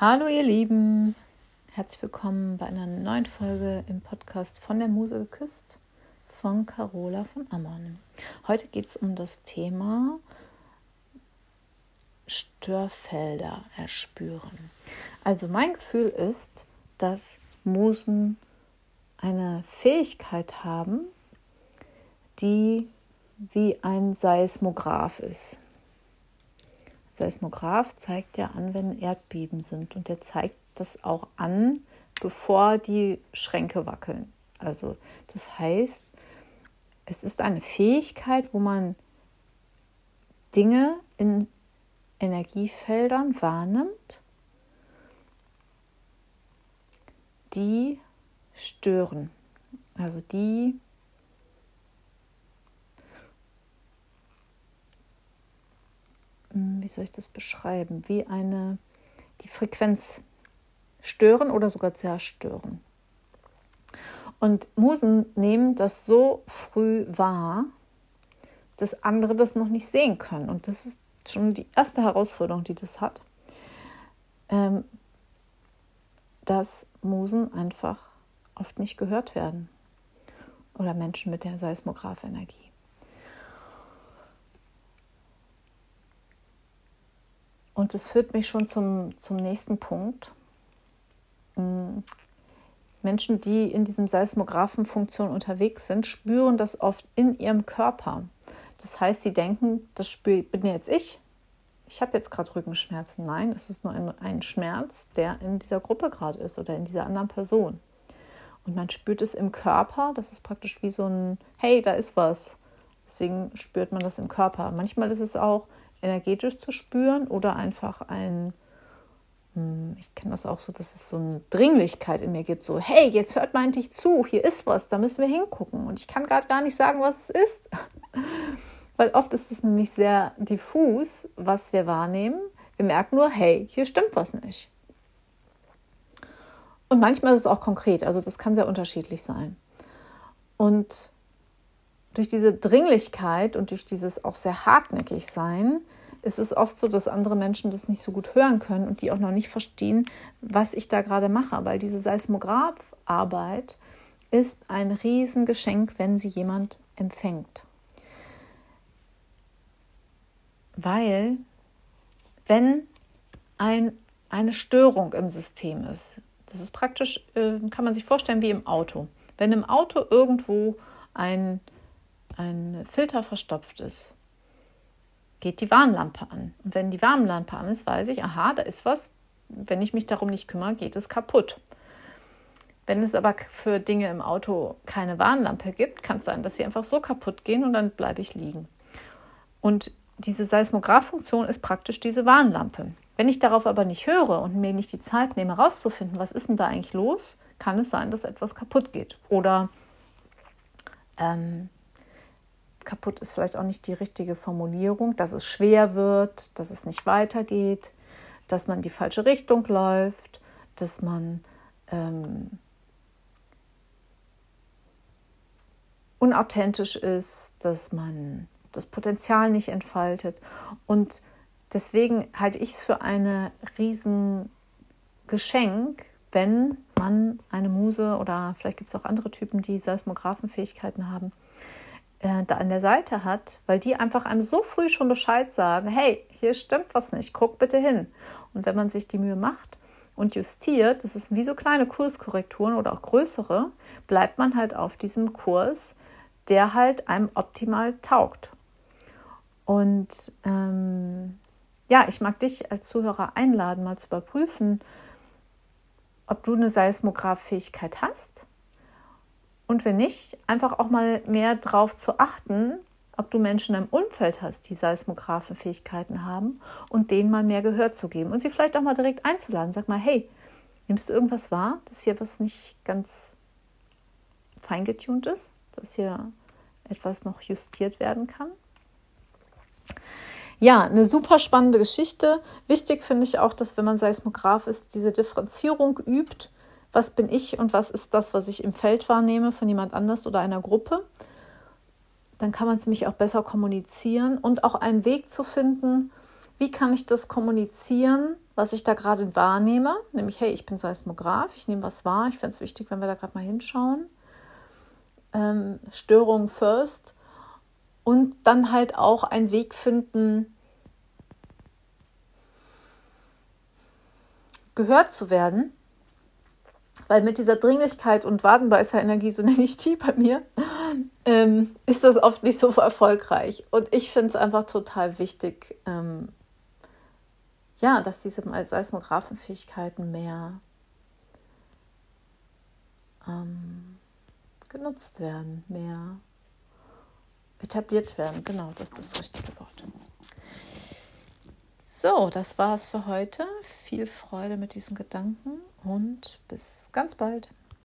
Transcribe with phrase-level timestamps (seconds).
[0.00, 1.14] Hallo ihr Lieben,
[1.74, 5.78] herzlich willkommen bei einer neuen Folge im Podcast von der Muse geküsst
[6.26, 7.98] von Carola von Ammon.
[8.48, 10.18] Heute geht es um das Thema
[12.26, 14.70] Störfelder erspüren.
[15.22, 16.64] Also mein Gefühl ist,
[16.96, 18.38] dass Musen
[19.18, 21.00] eine Fähigkeit haben,
[22.38, 22.88] die
[23.52, 25.58] wie ein Seismograph ist.
[27.20, 31.80] Seismograph zeigt ja an, wenn Erdbeben sind und der zeigt das auch an,
[32.22, 34.32] bevor die Schränke wackeln.
[34.58, 34.96] Also
[35.26, 36.02] das heißt,
[37.04, 38.96] es ist eine Fähigkeit, wo man
[40.56, 41.46] Dinge in
[42.20, 44.22] Energiefeldern wahrnimmt,
[47.52, 47.98] die
[48.54, 49.30] stören.
[49.92, 50.80] Also die
[56.82, 58.78] wie soll ich das beschreiben, wie eine,
[59.42, 60.22] die Frequenz
[61.00, 62.80] stören oder sogar zerstören.
[64.38, 67.64] Und Musen nehmen das so früh wahr,
[68.78, 70.48] dass andere das noch nicht sehen können.
[70.48, 73.20] Und das ist schon die erste Herausforderung, die das hat,
[74.48, 74.84] ähm,
[76.46, 77.98] dass Musen einfach
[78.54, 79.68] oft nicht gehört werden.
[80.74, 82.69] Oder Menschen mit der Seismographenergie.
[87.80, 90.32] Und das führt mich schon zum, zum nächsten Punkt.
[91.56, 92.00] Mm.
[93.02, 98.24] Menschen, die in diesem Seismographenfunktion unterwegs sind, spüren das oft in ihrem Körper.
[98.76, 101.18] Das heißt, sie denken, das spür, bin jetzt ich.
[101.88, 103.24] Ich habe jetzt gerade Rückenschmerzen.
[103.24, 106.84] Nein, es ist nur ein, ein Schmerz, der in dieser Gruppe gerade ist oder in
[106.84, 107.80] dieser anderen Person.
[108.66, 110.12] Und man spürt es im Körper.
[110.14, 112.58] Das ist praktisch wie so ein, hey, da ist was.
[113.06, 114.70] Deswegen spürt man das im Körper.
[114.70, 115.66] Manchmal ist es auch,
[116.02, 118.52] energetisch zu spüren oder einfach ein,
[119.54, 122.78] hm, ich kenne das auch so, dass es so eine Dringlichkeit in mir gibt, so,
[122.78, 125.86] hey, jetzt hört meint dich zu, hier ist was, da müssen wir hingucken.
[125.86, 127.70] Und ich kann gerade gar nicht sagen, was es ist.
[128.96, 132.38] Weil oft ist es nämlich sehr diffus, was wir wahrnehmen.
[132.76, 134.68] Wir merken nur, hey, hier stimmt was nicht.
[136.90, 139.56] Und manchmal ist es auch konkret, also das kann sehr unterschiedlich sein.
[140.56, 141.10] Und
[142.14, 145.80] durch diese Dringlichkeit und durch dieses auch sehr hartnäckig sein,
[146.22, 149.10] ist es oft so, dass andere Menschen das nicht so gut hören können und die
[149.10, 150.06] auch noch nicht verstehen,
[150.40, 151.64] was ich da gerade mache.
[151.64, 153.78] Weil diese Seismograph-Arbeit
[154.30, 157.64] ist ein Riesengeschenk, wenn sie jemand empfängt.
[160.76, 161.38] Weil,
[162.46, 162.82] wenn
[163.58, 163.92] ein,
[164.28, 168.66] eine Störung im System ist, das ist praktisch, äh, kann man sich vorstellen wie im
[168.66, 169.08] Auto.
[169.38, 170.76] Wenn im Auto irgendwo
[171.14, 171.60] ein
[172.40, 174.14] ein Filter verstopft ist,
[175.40, 176.54] geht die Warnlampe an.
[176.64, 179.12] Und wenn die Warnlampe an ist, weiß ich, aha, da ist was.
[179.48, 181.60] Wenn ich mich darum nicht kümmere, geht es kaputt.
[182.86, 186.64] Wenn es aber für Dinge im Auto keine Warnlampe gibt, kann es sein, dass sie
[186.64, 188.68] einfach so kaputt gehen und dann bleibe ich liegen.
[189.60, 192.92] Und diese Seismographfunktion ist praktisch diese Warnlampe.
[193.16, 196.48] Wenn ich darauf aber nicht höre und mir nicht die Zeit nehme, herauszufinden, was ist
[196.48, 199.18] denn da eigentlich los, kann es sein, dass etwas kaputt geht.
[199.28, 199.68] Oder
[201.18, 201.68] ähm,
[202.84, 207.06] kaputt ist vielleicht auch nicht die richtige Formulierung, dass es schwer wird, dass es nicht
[207.06, 207.92] weitergeht,
[208.48, 210.40] dass man die falsche Richtung läuft,
[210.76, 211.44] dass man
[211.88, 212.58] ähm,
[216.18, 220.40] unauthentisch ist, dass man das Potenzial nicht entfaltet.
[220.86, 221.22] Und
[221.72, 229.00] deswegen halte ich es für ein Riesengeschenk, wenn man eine Muse oder vielleicht gibt es
[229.00, 231.32] auch andere Typen, die Seismographenfähigkeiten haben,
[232.20, 235.88] äh, da an der Seite hat, weil die einfach einem so früh schon Bescheid sagen,
[235.88, 238.06] hey, hier stimmt was nicht, guck bitte hin.
[238.54, 239.78] Und wenn man sich die Mühe macht
[240.16, 243.70] und justiert, das ist wie so kleine Kurskorrekturen oder auch größere,
[244.06, 245.96] bleibt man halt auf diesem Kurs,
[246.48, 248.50] der halt einem optimal taugt.
[249.64, 251.38] Und ähm,
[251.88, 254.80] ja, ich mag dich als Zuhörer einladen, mal zu überprüfen,
[256.26, 258.46] ob du eine Seismograph-Fähigkeit hast
[259.70, 262.80] und wenn nicht, einfach auch mal mehr darauf zu achten,
[263.16, 268.08] ob du Menschen im Umfeld hast, die Seismographenfähigkeiten haben und denen mal mehr Gehör zu
[268.08, 269.72] geben und sie vielleicht auch mal direkt einzuladen.
[269.72, 270.28] Sag mal, hey,
[270.88, 273.36] nimmst du irgendwas wahr, dass hier was nicht ganz
[274.60, 276.32] feingetunt ist, dass hier
[276.88, 278.50] etwas noch justiert werden kann?
[280.58, 282.42] Ja, eine super spannende Geschichte.
[282.66, 286.48] Wichtig finde ich auch, dass wenn man Seismograph ist, diese Differenzierung übt
[286.92, 290.26] was bin ich und was ist das, was ich im Feld wahrnehme von jemand anders
[290.26, 291.04] oder einer Gruppe.
[292.38, 296.10] Dann kann man es nämlich auch besser kommunizieren und auch einen Weg zu finden,
[296.58, 301.56] wie kann ich das kommunizieren, was ich da gerade wahrnehme, nämlich, hey, ich bin Seismograph,
[301.56, 304.06] ich nehme was wahr, ich finde es wichtig, wenn wir da gerade mal hinschauen.
[305.32, 307.14] Ähm, Störung first.
[308.04, 310.54] Und dann halt auch einen Weg finden,
[314.74, 315.72] gehört zu werden.
[317.08, 320.42] Weil mit dieser Dringlichkeit und Wadenbeißer-Energie, so nenne ich die bei mir,
[321.24, 323.64] ähm, ist das oft nicht so erfolgreich.
[323.70, 326.28] Und ich finde es einfach total wichtig, ähm,
[327.78, 330.60] ja, dass diese Seismographenfähigkeiten mehr
[333.26, 333.98] ähm,
[334.68, 336.16] genutzt werden, mehr
[337.62, 338.44] etabliert werden.
[338.44, 339.82] Genau, das ist das richtige Wort.
[341.84, 343.46] So, das war es für heute.
[343.62, 347.50] Viel Freude mit diesen Gedanken und bis ganz bald.